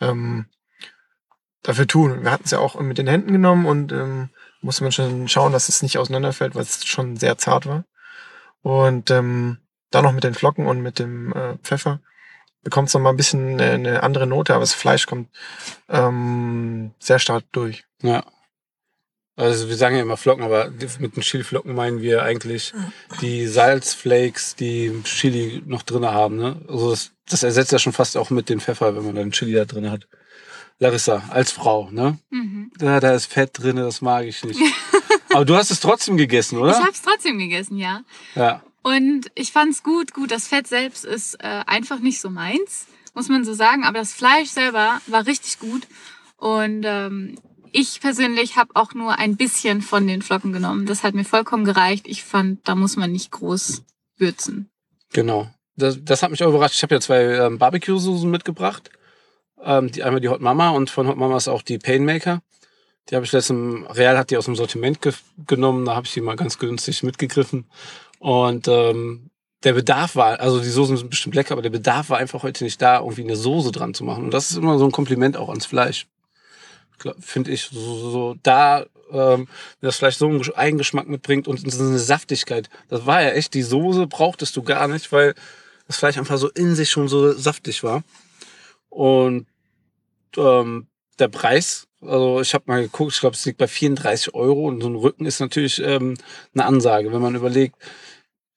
ähm, 0.00 0.46
dafür 1.62 1.86
tun. 1.86 2.22
Wir 2.24 2.30
hatten 2.30 2.44
es 2.46 2.52
ja 2.52 2.58
auch 2.58 2.80
mit 2.80 2.96
den 2.96 3.06
Händen 3.06 3.32
genommen 3.32 3.66
und 3.66 3.92
ähm, 3.92 4.30
musste 4.60 4.82
man 4.82 4.92
schon 4.92 5.28
schauen, 5.28 5.52
dass 5.52 5.68
es 5.68 5.82
nicht 5.82 5.98
auseinanderfällt, 5.98 6.54
weil 6.54 6.62
es 6.62 6.84
schon 6.86 7.16
sehr 7.16 7.38
zart 7.38 7.66
war. 7.66 7.84
Und 8.62 9.10
ähm, 9.10 9.58
dann 9.90 10.04
noch 10.04 10.12
mit 10.12 10.24
den 10.24 10.34
Flocken 10.34 10.66
und 10.66 10.82
mit 10.82 10.98
dem 10.98 11.32
äh, 11.32 11.56
Pfeffer 11.62 12.00
bekommt 12.62 12.88
es 12.88 12.94
noch 12.94 13.00
mal 13.00 13.10
ein 13.10 13.16
bisschen 13.16 13.60
eine, 13.60 13.70
eine 13.70 14.02
andere 14.02 14.26
Note, 14.26 14.52
aber 14.52 14.62
das 14.62 14.74
Fleisch 14.74 15.06
kommt 15.06 15.28
ähm, 15.88 16.90
sehr 16.98 17.20
stark 17.20 17.44
durch. 17.52 17.84
Ja. 18.02 18.24
Also 19.36 19.68
wir 19.68 19.76
sagen 19.76 19.96
ja 19.96 20.02
immer 20.02 20.16
Flocken, 20.16 20.42
aber 20.42 20.70
mit 20.98 21.14
den 21.14 21.22
Chiliflocken 21.22 21.74
meinen 21.74 22.00
wir 22.00 22.22
eigentlich 22.22 22.72
die 23.20 23.46
Salzflakes, 23.46 24.56
die 24.56 25.02
Chili 25.04 25.62
noch 25.66 25.82
drinne 25.82 26.12
haben. 26.12 26.36
Ne? 26.36 26.56
Also 26.68 26.90
das, 26.90 27.12
das 27.28 27.42
ersetzt 27.42 27.70
ja 27.70 27.78
schon 27.78 27.92
fast 27.92 28.16
auch 28.16 28.30
mit 28.30 28.48
dem 28.48 28.60
Pfeffer, 28.60 28.96
wenn 28.96 29.04
man 29.04 29.14
dann 29.14 29.32
Chili 29.32 29.52
da 29.52 29.66
drin 29.66 29.90
hat. 29.90 30.08
Larissa, 30.78 31.22
als 31.30 31.52
Frau, 31.52 31.90
ne? 31.90 32.18
Mhm. 32.30 32.70
Da, 32.78 33.00
da 33.00 33.14
ist 33.14 33.26
Fett 33.26 33.50
drinne, 33.54 33.82
das 33.82 34.02
mag 34.02 34.26
ich 34.26 34.44
nicht. 34.44 34.60
aber 35.32 35.44
du 35.44 35.56
hast 35.56 35.70
es 35.70 35.80
trotzdem 35.80 36.16
gegessen, 36.16 36.58
oder? 36.58 36.72
Ich 36.72 36.78
habe 36.78 36.90
es 36.90 37.02
trotzdem 37.02 37.38
gegessen, 37.38 37.78
ja. 37.78 38.02
ja. 38.34 38.62
Und 38.82 39.30
ich 39.34 39.52
fand's 39.52 39.82
gut. 39.82 40.12
Gut, 40.12 40.30
das 40.30 40.46
Fett 40.46 40.66
selbst 40.66 41.04
ist 41.04 41.34
äh, 41.42 41.62
einfach 41.66 41.98
nicht 42.00 42.20
so 42.20 42.30
meins, 42.30 42.86
muss 43.14 43.28
man 43.28 43.44
so 43.44 43.54
sagen. 43.54 43.84
Aber 43.84 43.98
das 43.98 44.12
Fleisch 44.12 44.50
selber 44.50 45.00
war 45.06 45.26
richtig 45.26 45.58
gut. 45.58 45.88
Und 46.36 46.84
ähm, 46.84 47.38
ich 47.72 48.00
persönlich 48.00 48.56
habe 48.56 48.70
auch 48.74 48.94
nur 48.94 49.18
ein 49.18 49.36
bisschen 49.36 49.82
von 49.82 50.06
den 50.06 50.22
Flocken 50.22 50.52
genommen. 50.52 50.86
Das 50.86 51.02
hat 51.02 51.14
mir 51.14 51.24
vollkommen 51.24 51.64
gereicht. 51.64 52.06
Ich 52.06 52.22
fand, 52.22 52.66
da 52.68 52.74
muss 52.74 52.96
man 52.96 53.12
nicht 53.12 53.30
groß 53.30 53.82
würzen. 54.18 54.70
Genau. 55.12 55.50
Das, 55.76 55.98
das 56.02 56.22
hat 56.22 56.30
mich 56.30 56.42
auch 56.42 56.48
überrascht. 56.50 56.76
Ich 56.76 56.82
habe 56.82 56.94
ja 56.94 57.00
zwei 57.00 57.22
ähm, 57.22 57.58
Barbecue-Soßen 57.58 58.30
mitgebracht. 58.30 58.90
Ähm, 59.62 59.90
die, 59.90 60.02
einmal 60.02 60.20
die 60.20 60.28
Hot 60.28 60.40
Mama 60.40 60.70
und 60.70 60.90
von 60.90 61.08
Hot 61.08 61.16
Mama 61.16 61.36
ist 61.36 61.48
auch 61.48 61.62
die 61.62 61.78
Painmaker. 61.78 62.42
Die 63.08 63.14
habe 63.14 63.24
ich 63.24 63.32
letztens, 63.32 63.86
Real 63.96 64.18
hat 64.18 64.30
die 64.30 64.36
aus 64.36 64.46
dem 64.46 64.56
Sortiment 64.56 65.00
ge 65.00 65.12
genommen, 65.46 65.84
da 65.84 65.94
habe 65.94 66.06
ich 66.06 66.12
die 66.12 66.20
mal 66.20 66.36
ganz 66.36 66.58
günstig 66.58 67.02
mitgegriffen. 67.02 67.66
Und 68.18 68.66
ähm, 68.68 69.30
der 69.62 69.72
Bedarf 69.72 70.16
war, 70.16 70.40
also 70.40 70.60
die 70.60 70.68
Soßen 70.68 70.96
sind 70.96 71.10
bestimmt 71.10 71.34
lecker, 71.34 71.52
aber 71.52 71.62
der 71.62 71.70
Bedarf 71.70 72.10
war 72.10 72.18
einfach 72.18 72.42
heute 72.42 72.64
nicht 72.64 72.80
da, 72.82 73.00
irgendwie 73.00 73.22
eine 73.22 73.36
Soße 73.36 73.72
dran 73.72 73.94
zu 73.94 74.04
machen. 74.04 74.24
Und 74.24 74.34
das 74.34 74.50
ist 74.50 74.56
immer 74.56 74.78
so 74.78 74.84
ein 74.84 74.92
Kompliment 74.92 75.36
auch 75.36 75.48
ans 75.48 75.66
Fleisch. 75.66 76.06
Finde 77.20 77.50
ich, 77.50 77.64
so, 77.64 78.10
so, 78.10 78.36
da, 78.42 78.86
ähm, 79.12 79.48
das 79.80 79.96
Fleisch 79.96 80.16
so 80.16 80.26
einen 80.26 80.42
Eigengeschmack 80.54 81.08
mitbringt 81.08 81.46
und 81.46 81.70
so 81.70 81.84
eine 81.84 81.98
Saftigkeit. 81.98 82.70
Das 82.88 83.06
war 83.06 83.22
ja 83.22 83.30
echt, 83.30 83.54
die 83.54 83.62
Soße 83.62 84.06
brauchtest 84.06 84.56
du 84.56 84.62
gar 84.62 84.88
nicht, 84.88 85.12
weil 85.12 85.34
das 85.86 85.98
Fleisch 85.98 86.18
einfach 86.18 86.38
so 86.38 86.48
in 86.48 86.74
sich 86.74 86.90
schon 86.90 87.08
so 87.08 87.32
saftig 87.32 87.82
war. 87.82 88.02
Und 88.96 89.46
ähm, 90.38 90.86
der 91.18 91.28
Preis, 91.28 91.86
also 92.00 92.40
ich 92.40 92.54
habe 92.54 92.64
mal 92.66 92.82
geguckt, 92.82 93.12
ich 93.12 93.20
glaube, 93.20 93.36
es 93.36 93.44
liegt 93.44 93.58
bei 93.58 93.68
34 93.68 94.34
Euro 94.34 94.66
und 94.68 94.80
so 94.80 94.88
ein 94.88 94.94
Rücken 94.94 95.26
ist 95.26 95.38
natürlich 95.38 95.82
ähm, 95.82 96.14
eine 96.54 96.64
Ansage, 96.64 97.12
wenn 97.12 97.20
man 97.20 97.34
überlegt, 97.34 97.76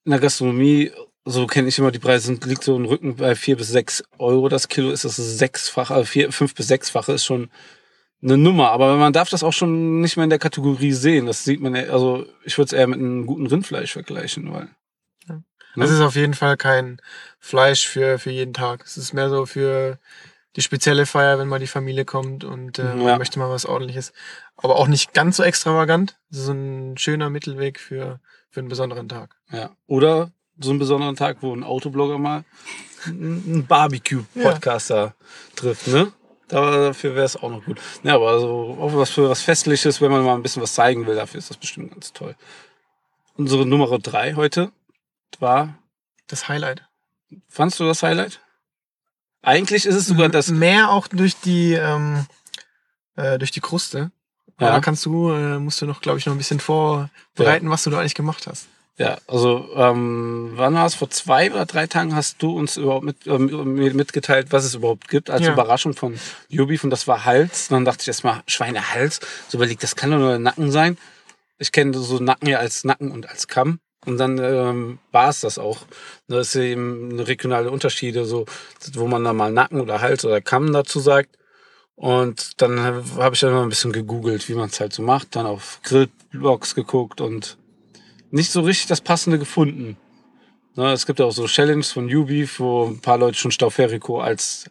in 0.05 0.12
der 0.12 0.22
Gastronomie, 0.22 0.93
so 1.25 1.46
kenne 1.46 1.67
ich 1.67 1.77
immer 1.77 1.91
die 1.91 2.00
Preise, 2.00 2.27
sind, 2.27 2.46
liegt 2.46 2.63
so 2.63 2.77
ein 2.77 2.86
Rücken 2.86 3.17
bei 3.17 3.36
vier 3.36 3.58
bis 3.58 3.67
sechs 3.67 4.01
Euro 4.17 4.48
das 4.48 4.69
Kilo, 4.69 4.91
ist 4.91 5.03
das 5.03 5.17
sechsfache, 5.17 5.93
also 5.93 6.05
vier, 6.05 6.31
fünf 6.31 6.55
bis 6.55 6.67
sechsfache 6.67 7.12
ist 7.12 7.25
schon 7.25 7.50
eine 8.24 8.38
Nummer. 8.38 8.72
Aber 8.72 8.96
man 8.96 9.12
darf 9.12 9.29
das 9.29 9.43
auch 9.43 9.53
schon 9.53 10.00
nicht 10.00 10.15
mehr 10.15 10.24
in 10.24 10.29
der 10.29 10.39
Kategorie 10.39 10.93
sehen. 10.93 11.25
Das 11.25 11.43
sieht 11.43 11.60
man, 11.60 11.75
ja, 11.75 11.84
also 11.89 12.25
ich 12.46 12.58
würde 12.58 12.67
es 12.67 12.74
eher 12.74 12.88
mit 12.88 13.00
einem 13.00 13.25
guten 13.25 13.48
Rindfleisch 13.48 13.91
vergleichen, 13.91 14.53
weil. 14.53 14.69
Ja. 15.27 15.41
Ne? 15.75 15.84
Es 15.84 15.91
ist 15.91 16.00
auf 16.00 16.15
jeden 16.15 16.34
Fall 16.34 16.55
kein 16.55 17.01
Fleisch 17.39 17.88
für, 17.89 18.19
für 18.19 18.31
jeden 18.31 18.53
Tag. 18.53 18.86
Es 18.86 18.96
ist 18.96 19.13
mehr 19.13 19.29
so 19.29 19.46
für 19.46 20.00
die 20.55 20.61
spezielle 20.61 21.05
Feier, 21.05 21.37
wenn 21.37 21.47
mal 21.47 21.59
die 21.59 21.67
Familie 21.67 22.05
kommt 22.05 22.43
und 22.43 22.79
äh, 22.79 22.83
ja. 22.83 22.95
man 22.95 23.17
möchte 23.19 23.39
mal 23.39 23.49
was 23.49 23.65
ordentliches. 23.65 24.13
Aber 24.57 24.77
auch 24.77 24.87
nicht 24.87 25.13
ganz 25.13 25.37
so 25.37 25.43
extravagant. 25.43 26.17
Ist 26.31 26.47
ein 26.47 26.97
schöner 26.97 27.29
Mittelweg 27.29 27.79
für, 27.79 28.19
für 28.49 28.59
einen 28.59 28.69
besonderen 28.69 29.07
Tag. 29.07 29.35
Ja. 29.51 29.71
Oder 29.87 30.31
so 30.59 30.71
einen 30.71 30.79
besonderen 30.79 31.15
Tag, 31.15 31.37
wo 31.41 31.55
ein 31.55 31.63
Autoblogger 31.63 32.17
mal 32.17 32.43
einen 33.05 33.65
Barbecue-Podcaster 33.65 35.05
ja. 35.05 35.15
trifft, 35.55 35.87
ne? 35.87 36.11
Dafür 36.49 37.13
wäre 37.13 37.25
es 37.25 37.37
auch 37.37 37.51
noch 37.51 37.63
gut. 37.63 37.79
Ja, 38.01 38.15
aber 38.15 38.29
also 38.29 38.75
auch 38.79 38.93
was 38.95 39.11
für 39.11 39.29
was 39.29 39.43
Festliches, 39.43 40.01
wenn 40.01 40.11
man 40.11 40.23
mal 40.23 40.33
ein 40.33 40.41
bisschen 40.41 40.63
was 40.63 40.73
zeigen 40.73 41.05
will, 41.05 41.15
dafür 41.15 41.37
ist 41.37 41.51
das 41.51 41.57
bestimmt 41.57 41.91
ganz 41.91 42.11
toll. 42.11 42.35
Unsere 43.35 43.67
Nummer 43.67 43.99
drei 43.99 44.33
heute 44.33 44.71
war 45.39 45.77
das 46.27 46.49
Highlight. 46.49 46.83
Fandst 47.47 47.79
du 47.79 47.85
das 47.85 48.01
Highlight? 48.01 48.41
Eigentlich 49.41 49.86
ist 49.86 49.96
es 49.96 50.08
sogar 50.08 50.29
das. 50.29 50.50
Mehr 50.50 50.89
auch 50.91 51.08
durch 51.08 51.36
die, 51.39 51.74
ähm, 51.74 52.25
äh, 53.15 53.38
durch 53.38 53.51
die 53.51 53.62
Kruste. 53.62 54.12
Ja. 54.60 54.72
Da 54.72 54.79
kannst 54.81 55.05
du, 55.05 55.31
äh, 55.31 55.58
musst 55.60 55.81
du 55.81 55.86
noch, 55.86 56.01
glaube 56.01 56.19
ich, 56.19 56.25
noch 56.25 56.34
ein 56.34 56.38
bisschen 56.38 56.60
vorbereiten, 56.60 57.65
ja. 57.65 57.72
was 57.72 57.84
du 57.84 57.89
da 57.89 58.00
eigentlich 58.00 58.15
gemacht 58.15 58.46
hast. 58.48 58.67
Ja, 58.98 59.17
also 59.27 59.69
ähm, 59.75 60.51
wann 60.55 60.74
war 60.74 60.86
es? 60.86 60.93
Vor 60.93 61.10
zwei 61.10 61.50
oder 61.50 61.65
drei 61.65 61.88
Tagen 61.88 62.13
hast 62.13 62.43
du 62.43 62.51
uns 62.58 62.75
überhaupt 62.75 63.05
mit, 63.05 63.25
ähm, 63.27 63.75
mitgeteilt, 63.96 64.48
was 64.50 64.65
es 64.65 64.75
überhaupt 64.75 65.08
gibt, 65.08 65.29
als 65.29 65.46
ja. 65.46 65.53
Überraschung 65.53 65.93
von 65.93 66.19
Jubif 66.50 66.84
und 66.84 66.89
das 66.89 67.08
war 67.08 67.24
Hals. 67.24 67.69
Und 67.69 67.75
dann 67.75 67.86
dachte 67.86 68.01
ich 68.01 68.10
erstmal, 68.10 68.43
Schweinehals. 68.46 69.22
So 69.48 69.58
überlegt, 69.58 69.84
das 69.84 69.96
kann 69.96 70.12
doch 70.12 70.17
nur 70.17 70.38
Nacken 70.38 70.69
sein. 70.69 70.98
Ich 71.60 71.72
kenne 71.72 71.98
so 71.98 72.19
Nacken 72.19 72.50
ja 72.50 72.60
als 72.60 72.84
Nacken 72.84 73.12
und 73.12 73.29
als 73.29 73.48
Kamm. 73.48 73.79
Und 74.05 74.17
dann 74.17 74.37
ähm, 74.37 74.99
war 75.11 75.29
es 75.29 75.41
das 75.41 75.59
auch. 75.59 75.79
Das 76.27 76.49
ist 76.49 76.55
eben 76.55 77.11
eine 77.11 77.27
regionale 77.27 77.69
Unterschiede, 77.69 78.25
so, 78.25 78.45
wo 78.93 79.07
man 79.07 79.23
da 79.23 79.33
mal 79.33 79.51
Nacken 79.51 79.81
oder 79.81 80.01
Hals 80.01 80.23
oder 80.25 80.41
Kamm 80.41 80.71
dazu 80.71 80.99
sagt. 80.99 81.37
Und 81.95 82.61
dann 82.61 82.79
habe 82.79 83.33
ich 83.33 83.41
dann 83.41 83.53
mal 83.53 83.63
ein 83.63 83.69
bisschen 83.69 83.91
gegoogelt, 83.91 84.47
wie 84.47 84.53
man 84.53 84.69
es 84.69 84.79
halt 84.79 84.93
so 84.93 85.03
macht, 85.03 85.35
dann 85.35 85.45
auf 85.45 85.81
Grillblogs 85.83 86.73
geguckt 86.73 87.19
und 87.19 87.57
nicht 88.31 88.51
so 88.51 88.61
richtig 88.61 88.87
das 88.87 89.01
Passende 89.01 89.37
gefunden. 89.37 89.97
Ne, 90.75 90.93
es 90.93 91.05
gibt 91.05 91.19
auch 91.19 91.31
so 91.31 91.45
Challenges 91.45 91.91
von 91.91 92.05
Ubeef, 92.05 92.61
wo 92.61 92.85
ein 92.85 93.01
paar 93.01 93.17
Leute 93.17 93.37
schon 93.37 93.51
Stauferico 93.51 94.21
als 94.21 94.69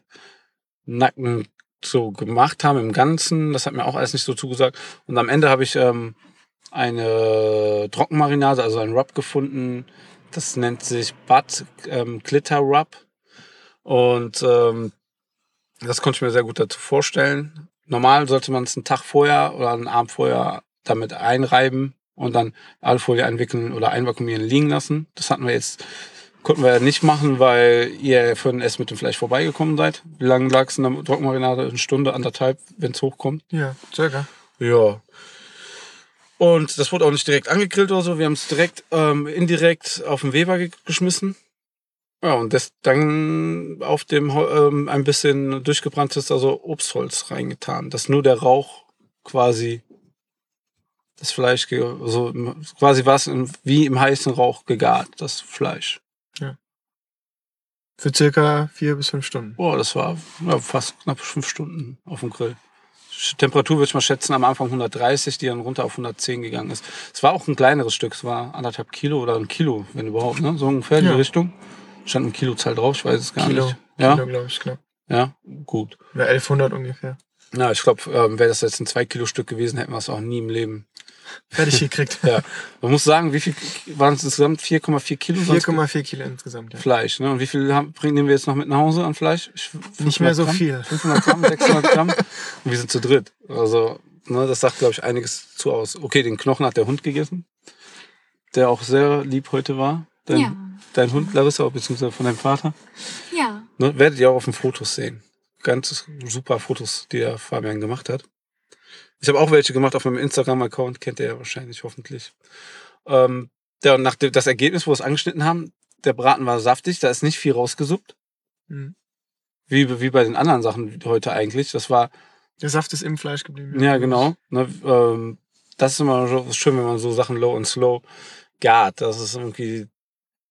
Nacken 0.86 1.48
so 1.84 2.12
gemacht 2.12 2.64
haben 2.64 2.78
im 2.78 2.92
Ganzen. 2.92 3.52
Das 3.52 3.66
hat 3.66 3.74
mir 3.74 3.84
auch 3.84 3.94
alles 3.94 4.14
nicht 4.14 4.24
so 4.24 4.32
zugesagt. 4.32 4.78
Und 5.06 5.18
am 5.18 5.28
Ende 5.28 5.50
habe 5.50 5.64
ich 5.64 5.76
ähm, 5.76 6.14
eine 6.70 7.88
Trockenmarinade, 7.90 8.62
also 8.62 8.78
ein 8.78 8.92
Rub 8.92 9.14
gefunden. 9.14 9.86
Das 10.30 10.56
nennt 10.56 10.82
sich 10.82 11.14
Bud 11.26 11.64
ähm, 11.88 12.20
Glitter 12.22 12.58
Rub. 12.58 12.88
Und 13.82 14.42
ähm, 14.42 14.92
das 15.80 16.02
konnte 16.02 16.16
ich 16.16 16.22
mir 16.22 16.30
sehr 16.30 16.42
gut 16.42 16.58
dazu 16.58 16.78
vorstellen. 16.78 17.68
Normal 17.86 18.28
sollte 18.28 18.52
man 18.52 18.64
es 18.64 18.76
einen 18.76 18.84
Tag 18.84 19.02
vorher 19.02 19.54
oder 19.54 19.72
einen 19.72 19.88
Abend 19.88 20.12
vorher 20.12 20.62
damit 20.84 21.14
einreiben 21.14 21.94
und 22.14 22.34
dann 22.34 22.52
Alufolie 22.80 23.24
einwickeln 23.24 23.72
oder 23.72 23.90
einvakuumieren 23.90 24.42
liegen 24.42 24.68
lassen. 24.68 25.06
Das 25.14 25.30
hatten 25.30 25.46
wir 25.46 25.54
jetzt, 25.54 25.84
konnten 26.42 26.62
wir 26.62 26.74
ja 26.74 26.80
nicht 26.80 27.02
machen, 27.02 27.38
weil 27.38 27.92
ihr 28.02 28.36
vorhin 28.36 28.60
erst 28.60 28.78
mit 28.78 28.90
dem 28.90 28.98
Fleisch 28.98 29.16
vorbeigekommen 29.16 29.76
seid. 29.76 30.02
Wie 30.18 30.24
lange 30.24 30.48
lag 30.48 30.68
es 30.68 30.78
in 30.78 30.84
der 30.84 31.04
Trockenmarinade? 31.04 31.62
Eine 31.62 31.78
Stunde, 31.78 32.12
anderthalb, 32.12 32.58
wenn 32.76 32.92
es 32.92 33.00
hochkommt? 33.00 33.42
Ja, 33.50 33.74
circa. 33.94 34.26
Ja. 34.58 35.00
Und 36.38 36.78
das 36.78 36.92
wurde 36.92 37.04
auch 37.04 37.10
nicht 37.10 37.26
direkt 37.26 37.48
angegrillt 37.48 37.90
oder 37.90 38.02
so. 38.02 38.18
Wir 38.18 38.26
haben 38.26 38.34
es 38.34 38.46
direkt 38.46 38.84
ähm, 38.92 39.26
indirekt 39.26 40.04
auf 40.06 40.20
den 40.22 40.32
Weber 40.32 40.58
ge 40.58 40.70
geschmissen. 40.84 41.36
Ja, 42.22 42.34
und 42.34 42.52
das 42.52 42.72
dann 42.82 43.78
auf 43.80 44.04
dem 44.04 44.30
ähm, 44.30 44.88
ein 44.88 45.04
bisschen 45.04 45.62
durchgebranntes, 45.62 46.32
also 46.32 46.64
Obstholz 46.64 47.30
reingetan, 47.30 47.90
dass 47.90 48.08
nur 48.08 48.22
der 48.22 48.38
Rauch 48.38 48.84
quasi 49.22 49.82
das 51.16 51.32
Fleisch, 51.32 51.70
also 51.72 52.32
quasi 52.78 53.04
was 53.04 53.28
wie 53.64 53.86
im 53.86 54.00
heißen 54.00 54.32
Rauch 54.32 54.64
gegart, 54.64 55.08
das 55.18 55.40
Fleisch. 55.40 56.00
Ja. 56.38 56.56
Für 58.00 58.12
circa 58.14 58.68
vier 58.72 58.96
bis 58.96 59.10
fünf 59.10 59.26
Stunden. 59.26 59.54
Boah, 59.54 59.76
das 59.76 59.94
war 59.96 60.16
ja, 60.46 60.58
fast 60.58 60.98
knapp 61.00 61.18
fünf 61.18 61.48
Stunden 61.48 61.98
auf 62.04 62.20
dem 62.20 62.30
Grill. 62.30 62.56
Temperatur 63.36 63.78
würde 63.78 63.88
ich 63.88 63.94
mal 63.94 64.00
schätzen, 64.00 64.32
am 64.32 64.44
Anfang 64.44 64.66
130, 64.68 65.38
die 65.38 65.46
dann 65.46 65.60
runter 65.60 65.84
auf 65.84 65.92
110 65.92 66.42
gegangen 66.42 66.70
ist. 66.70 66.84
Es 67.12 67.22
war 67.22 67.32
auch 67.32 67.48
ein 67.48 67.56
kleineres 67.56 67.94
Stück, 67.94 68.14
es 68.14 68.24
war 68.24 68.54
anderthalb 68.54 68.92
Kilo 68.92 69.20
oder 69.20 69.36
ein 69.36 69.48
Kilo, 69.48 69.86
wenn 69.92 70.06
überhaupt, 70.06 70.40
ne? 70.40 70.56
So 70.56 70.66
ungefähr 70.66 70.98
in 71.00 71.06
ja. 71.06 71.12
die 71.12 71.18
Richtung. 71.18 71.52
Stand 72.04 72.26
eine 72.26 72.32
Kilozahl 72.32 72.74
drauf, 72.74 72.96
ich 72.96 73.04
weiß 73.04 73.20
es 73.20 73.34
gar 73.34 73.46
Kilo, 73.46 73.66
nicht. 73.66 73.76
Ja, 73.98 74.14
Kilo, 74.14 74.26
glaube 74.26 74.46
ich, 74.46 74.60
knapp. 74.60 74.78
Ja, 75.08 75.34
gut. 75.64 75.98
Ja, 76.14 76.24
1100 76.24 76.72
ungefähr. 76.72 77.18
Ja, 77.56 77.72
ich 77.72 77.82
glaube, 77.82 78.02
ähm, 78.12 78.38
wäre 78.38 78.48
das 78.48 78.60
jetzt 78.60 78.80
ein 78.80 78.86
2 78.86 79.04
Kilo 79.06 79.26
Stück 79.26 79.46
gewesen, 79.46 79.78
hätten 79.78 79.92
wir 79.92 79.98
es 79.98 80.08
auch 80.08 80.20
nie 80.20 80.38
im 80.38 80.48
Leben 80.48 80.86
fertig 81.48 81.80
gekriegt. 81.80 82.18
ja. 82.22 82.42
Man 82.80 82.92
muss 82.92 83.04
sagen, 83.04 83.32
wie 83.32 83.40
viel 83.40 83.54
waren 83.86 84.14
es 84.14 84.24
insgesamt? 84.24 84.60
4,4 84.60 85.16
Kilo? 85.16 85.40
4,4 85.40 86.02
Kilo 86.02 86.24
insgesamt, 86.24 86.74
ja. 86.74 86.78
Fleisch, 86.78 87.20
ne? 87.20 87.30
Und 87.30 87.40
wie 87.40 87.46
viel 87.46 87.72
haben, 87.72 87.94
nehmen 88.02 88.28
wir 88.28 88.34
jetzt 88.34 88.46
noch 88.46 88.54
mit 88.54 88.68
nach 88.68 88.78
Hause 88.78 89.04
an 89.04 89.14
Fleisch? 89.14 89.50
Nicht 89.98 90.20
mehr 90.20 90.34
so 90.34 90.44
Gramm? 90.44 90.54
viel. 90.54 90.82
500 90.82 91.24
Gramm, 91.24 91.44
600 91.44 91.92
Gramm. 91.92 92.08
Und 92.64 92.70
wir 92.70 92.78
sind 92.78 92.90
zu 92.90 93.00
dritt. 93.00 93.32
Also, 93.48 94.00
ne, 94.26 94.46
das 94.46 94.60
sagt, 94.60 94.78
glaube 94.78 94.92
ich, 94.92 95.02
einiges 95.02 95.54
zu 95.54 95.72
aus. 95.72 95.96
Okay, 95.96 96.22
den 96.22 96.36
Knochen 96.36 96.66
hat 96.66 96.76
der 96.76 96.86
Hund 96.86 97.02
gegessen, 97.02 97.46
der 98.54 98.68
auch 98.70 98.82
sehr 98.82 99.24
lieb 99.24 99.52
heute 99.52 99.78
war. 99.78 100.06
Dein, 100.26 100.40
ja. 100.40 100.56
dein 100.92 101.12
Hund, 101.12 101.32
Larissa, 101.32 101.68
beziehungsweise 101.68 102.12
von 102.12 102.26
deinem 102.26 102.36
Vater. 102.36 102.74
Ja. 103.34 103.62
Ne, 103.78 103.98
werdet 103.98 104.18
ihr 104.18 104.30
auch 104.30 104.36
auf 104.36 104.44
den 104.44 104.52
Fotos 104.52 104.94
sehen. 104.94 105.22
Ganz 105.62 106.06
super 106.26 106.60
Fotos, 106.60 107.06
die 107.10 107.18
der 107.18 107.38
Fabian 107.38 107.80
gemacht 107.80 108.08
hat. 108.08 108.24
Ich 109.20 109.28
habe 109.28 109.40
auch 109.40 109.50
welche 109.50 109.72
gemacht 109.72 109.96
auf 109.96 110.04
meinem 110.04 110.18
Instagram-Account, 110.18 111.00
kennt 111.00 111.20
ihr 111.20 111.26
ja 111.26 111.38
wahrscheinlich 111.38 111.82
hoffentlich. 111.82 112.32
Ähm, 113.06 113.50
der, 113.82 113.98
nach 113.98 114.14
dem, 114.14 114.32
das 114.32 114.46
Ergebnis, 114.46 114.86
wo 114.86 114.90
wir 114.90 114.94
es 114.94 115.00
angeschnitten 115.00 115.44
haben, 115.44 115.72
der 116.04 116.12
Braten 116.12 116.46
war 116.46 116.60
saftig, 116.60 117.00
da 117.00 117.10
ist 117.10 117.22
nicht 117.22 117.38
viel 117.38 117.52
rausgesuppt. 117.52 118.16
Mhm. 118.68 118.94
Wie, 119.66 120.00
wie 120.00 120.10
bei 120.10 120.24
den 120.24 120.36
anderen 120.36 120.62
Sachen 120.62 120.98
heute 121.04 121.32
eigentlich. 121.32 121.72
Das 121.72 121.90
war. 121.90 122.10
Der 122.60 122.70
Saft 122.70 122.92
ist 122.92 123.02
im 123.02 123.18
Fleisch 123.18 123.44
geblieben. 123.44 123.78
Ja, 123.80 123.98
genau. 123.98 124.34
Ne, 124.48 124.68
ähm, 124.84 125.38
das 125.76 125.92
ist 125.92 126.00
immer 126.00 126.26
so 126.26 126.52
schön, 126.52 126.76
wenn 126.76 126.84
man 126.84 126.98
so 126.98 127.12
Sachen 127.12 127.36
low 127.36 127.54
und 127.54 127.66
slow 127.66 128.02
gart. 128.60 129.00
Das 129.00 129.20
ist 129.20 129.36
irgendwie 129.36 129.86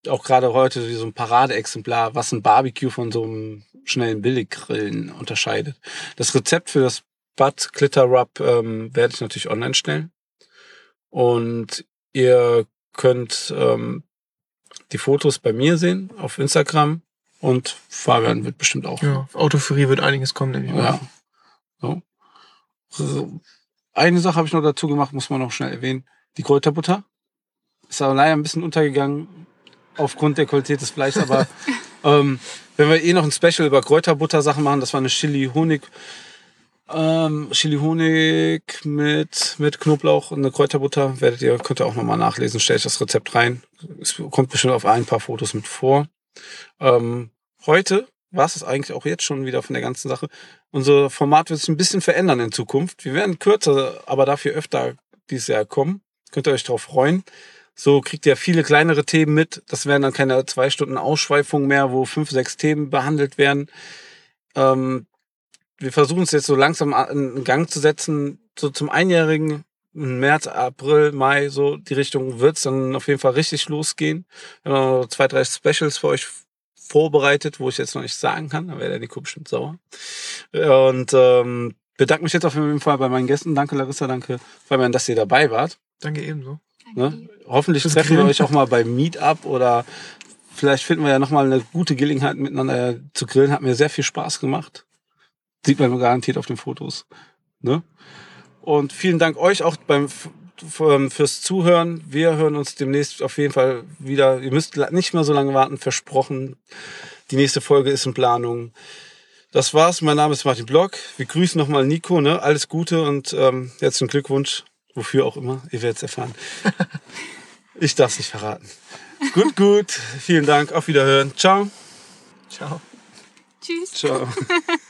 auch 0.08 0.24
gerade 0.24 0.54
heute 0.54 0.88
wie 0.88 0.94
so 0.94 1.06
ein 1.06 1.14
Paradeexemplar, 1.14 2.16
was 2.16 2.32
ein 2.32 2.42
Barbecue 2.42 2.90
von 2.90 3.12
so 3.12 3.24
einem 3.24 3.64
schnellen 3.84 4.22
Billiggrillen 4.22 5.12
unterscheidet. 5.12 5.78
Das 6.16 6.34
Rezept 6.34 6.70
für 6.70 6.80
das 6.80 7.04
Bud 7.38 7.72
Glitter 7.72 8.04
Rub 8.04 8.42
ähm, 8.42 8.94
werde 8.94 9.14
ich 9.14 9.22
natürlich 9.22 9.50
online 9.50 9.74
stellen. 9.74 10.12
Und 11.10 11.86
ihr 12.12 12.66
könnt 12.92 13.54
ähm, 13.56 14.04
die 14.92 14.98
Fotos 14.98 15.40
bei 15.40 15.54
mir 15.54 15.78
sehen 15.78 16.12
auf 16.18 16.38
Instagram 16.38 17.02
und 17.40 17.78
Fabian 17.88 18.44
wird 18.44 18.58
bestimmt 18.58 18.86
auch. 18.86 19.02
Ja, 19.02 19.18
auf 19.18 19.36
Autofurie 19.36 19.88
wird 19.88 20.02
einiges 20.02 20.34
kommen, 20.34 20.52
denke 20.52 20.70
ich. 20.70 20.76
Ja. 20.76 21.00
So. 21.80 22.02
so. 22.90 23.40
Eine 23.94 24.20
Sache 24.20 24.36
habe 24.36 24.48
ich 24.48 24.54
noch 24.54 24.64
dazu 24.64 24.90
gemacht, 24.90 25.14
muss 25.14 25.30
man 25.30 25.40
noch 25.40 25.52
schnell 25.52 25.72
erwähnen. 25.72 26.06
Die 26.36 26.44
Kräuterbutter. 26.44 27.06
Ist 27.88 28.02
aber 28.02 28.16
leider 28.16 28.34
ein 28.34 28.44
bisschen 28.44 28.64
untergegangen 28.64 29.48
aufgrund 29.96 30.38
der 30.38 30.46
Qualität 30.46 30.82
des 30.82 30.90
Fleisches, 30.90 31.24
aber 31.24 31.48
Ähm, 32.04 32.40
wenn 32.78 32.90
wir 32.90 33.04
eh 33.04 33.14
noch 33.14 33.24
ein 33.24 33.32
Special 33.32 33.68
über 33.68 33.82
Kräuterbutter-Sachen 33.82 34.64
machen, 34.64 34.80
das 34.80 34.94
war 34.94 35.00
eine 35.00 35.10
Chili-Honig. 35.10 35.82
Ähm, 36.90 37.50
Chili-Honig 37.52 38.64
mit, 38.86 39.56
mit 39.58 39.80
Knoblauch 39.80 40.32
und 40.32 40.40
eine 40.40 40.52
Kräuterbutter. 40.52 41.20
Werdet 41.20 41.42
ihr, 41.42 41.58
könnt 41.58 41.82
ihr 41.82 41.86
auch 41.86 41.96
nochmal 41.96 42.18
nachlesen, 42.18 42.60
stelle 42.60 42.78
ich 42.78 42.84
das 42.84 43.02
Rezept 43.02 43.36
rein. 43.36 43.62
Es 44.02 44.22
kommt 44.32 44.50
bestimmt 44.50 44.74
auf 44.74 44.86
ein 44.86 45.06
paar 45.06 45.20
Fotos 45.20 45.54
mit 45.54 45.68
vor. 45.68 46.08
Ähm, 46.80 47.32
heute 47.66 48.08
war 48.32 48.46
es 48.46 48.64
eigentlich 48.64 48.96
auch 48.96 49.06
jetzt 49.06 49.24
schon 49.24 49.46
wieder 49.46 49.62
von 49.64 49.74
der 49.74 49.82
ganzen 49.82 50.08
Sache. 50.08 50.28
Unser 50.72 51.10
Format 51.10 51.50
wird 51.50 51.60
sich 51.60 51.70
ein 51.70 51.78
bisschen 51.78 52.02
verändern 52.02 52.40
in 52.40 52.52
Zukunft. 52.52 53.04
Wir 53.04 53.14
werden 53.14 53.40
kürzer, 53.40 54.04
aber 54.06 54.26
dafür 54.26 54.54
öfter 54.54 54.96
dieses 55.30 55.48
Jahr 55.48 55.66
kommen. 55.66 56.02
Könnt 56.32 56.48
ihr 56.48 56.54
euch 56.54 56.64
darauf 56.64 56.84
freuen. 56.84 57.24
So 57.76 58.02
kriegt 58.02 58.26
ihr 58.26 58.38
viele 58.38 58.64
kleinere 58.64 59.06
Themen 59.06 59.34
mit. 59.34 59.62
Das 59.68 59.86
werden 59.86 60.02
dann 60.02 60.14
keine 60.14 60.46
zwei 60.46 60.70
Stunden 60.70 60.98
Ausschweifungen 60.98 61.68
mehr, 61.68 61.92
wo 61.92 62.06
fünf, 62.06 62.30
sechs 62.30 62.58
Themen 62.58 62.90
behandelt 62.90 63.38
werden. 63.38 63.70
Ähm, 64.56 65.06
wir 65.80 65.92
versuchen 65.92 66.24
es 66.24 66.32
jetzt 66.32 66.48
so 66.48 66.56
langsam 66.56 66.94
in 67.12 67.44
Gang 67.44 67.70
zu 67.70 67.80
setzen. 67.80 68.40
So 68.58 68.70
zum 68.70 68.90
Einjährigen, 68.90 69.64
März, 69.94 70.48
April, 70.48 71.12
Mai, 71.12 71.50
so 71.50 71.78
die 71.78 71.94
Richtung 71.94 72.40
wird 72.40 72.58
es 72.58 72.64
dann 72.64 72.96
auf 72.96 73.08
jeden 73.08 73.20
Fall 73.20 73.34
richtig 73.34 73.70
losgehen. 73.70 74.26
Wir 74.64 74.74
haben 74.74 75.02
noch 75.02 75.08
zwei, 75.08 75.28
drei 75.28 75.44
Specials 75.44 75.98
für 75.98 76.08
euch 76.08 76.28
vorbereitet, 76.76 77.60
wo 77.60 77.70
ich 77.70 77.78
jetzt 77.78 77.96
noch 77.96 78.02
nicht 78.02 78.16
sagen 78.16 78.50
kann. 78.50 78.68
Da 78.68 78.80
wäre 78.80 78.92
der 78.92 79.00
Nico 79.00 79.22
bestimmt 79.22 79.48
sauer. 79.48 79.78
Und 80.54 81.14
ähm, 81.14 81.76
bedanke 81.98 82.24
mich 82.24 82.34
jetzt 82.34 82.46
auf 82.46 82.56
jeden 82.56 82.80
Fall 82.80 82.98
bei 82.98 83.10
meinen 83.10 83.28
Gästen. 83.28 83.56
Danke 83.56 83.76
Larissa, 83.76 84.08
danke 84.08 84.40
Fabian, 84.66 84.92
dass 84.92 85.10
ihr 85.10 85.16
dabei 85.16 85.52
wart. 85.52 85.78
Danke 86.00 86.22
ebenso. 86.22 86.60
Ne? 86.96 87.28
Hoffentlich 87.48 87.84
Fürs 87.84 87.94
treffen 87.94 88.18
wir 88.18 88.26
euch 88.26 88.42
auch 88.42 88.50
mal 88.50 88.68
beim 88.68 88.96
Meetup 88.96 89.46
oder 89.46 89.86
vielleicht 90.54 90.84
finden 90.84 91.04
wir 91.04 91.12
ja 91.12 91.20
nochmal 91.20 91.46
eine 91.46 91.62
gute 91.74 91.96
Gelegenheit 91.96 92.38
miteinander 92.38 92.96
zu 93.14 93.26
grillen. 93.26 93.52
Hat 93.52 93.62
mir 93.62 93.76
sehr 93.76 93.90
viel 93.90 94.04
Spaß 94.04 94.40
gemacht. 94.40 94.86
Sieht 95.68 95.80
man 95.80 96.00
garantiert 96.00 96.38
auf 96.38 96.46
den 96.46 96.58
Fotos. 96.58 97.06
Ne? 97.62 97.84
Und 98.62 98.94
vielen 98.94 99.20
Dank 99.20 99.38
euch 99.38 99.64
auch 99.64 99.76
beim 99.78 100.06
f- 100.06 100.30
fürs 101.10 101.42
Zuhören. 101.42 102.04
Wir 102.08 102.36
hören 102.36 102.56
uns 102.56 102.76
demnächst 102.76 103.22
auf 103.22 103.38
jeden 103.38 103.54
Fall 103.54 103.84
wieder. 104.00 104.40
Ihr 104.40 104.52
müsst 104.52 104.78
nicht 104.92 105.14
mehr 105.14 105.24
so 105.24 105.34
lange 105.34 105.54
warten, 105.54 105.78
versprochen. 105.78 106.56
Die 107.32 107.36
nächste 107.36 107.62
Folge 107.62 107.92
ist 107.92 108.06
in 108.06 108.14
Planung. 108.14 108.72
Das 109.52 109.74
war's. 109.74 110.02
Mein 110.02 110.18
Name 110.18 110.34
ist 110.34 110.46
Martin 110.46 110.66
Block. 110.66 110.94
Wir 111.18 111.26
grüßen 111.26 111.60
nochmal 111.60 111.86
Nico. 111.86 112.22
Ne? 112.22 112.42
Alles 112.42 112.68
Gute 112.68 113.02
und 113.04 113.34
ähm, 113.38 113.72
herzlichen 113.80 114.08
Glückwunsch. 114.10 114.64
Wofür 114.96 115.26
auch 115.26 115.38
immer. 115.38 115.62
Ihr 115.72 115.82
werdet 115.82 115.98
es 115.98 116.04
erfahren. 116.04 116.34
Ich 117.80 117.94
darf 117.94 118.10
es 118.12 118.18
nicht 118.18 118.32
verraten. 118.32 118.68
Gut, 119.36 119.56
gut. 119.56 119.92
Vielen 119.92 120.48
Dank. 120.48 120.72
Auf 120.72 120.88
Wiederhören. 120.88 121.32
Ciao. 121.38 121.70
Ciao. 122.50 122.82
Tschüss. 123.62 123.92
Ciao. 123.92 124.28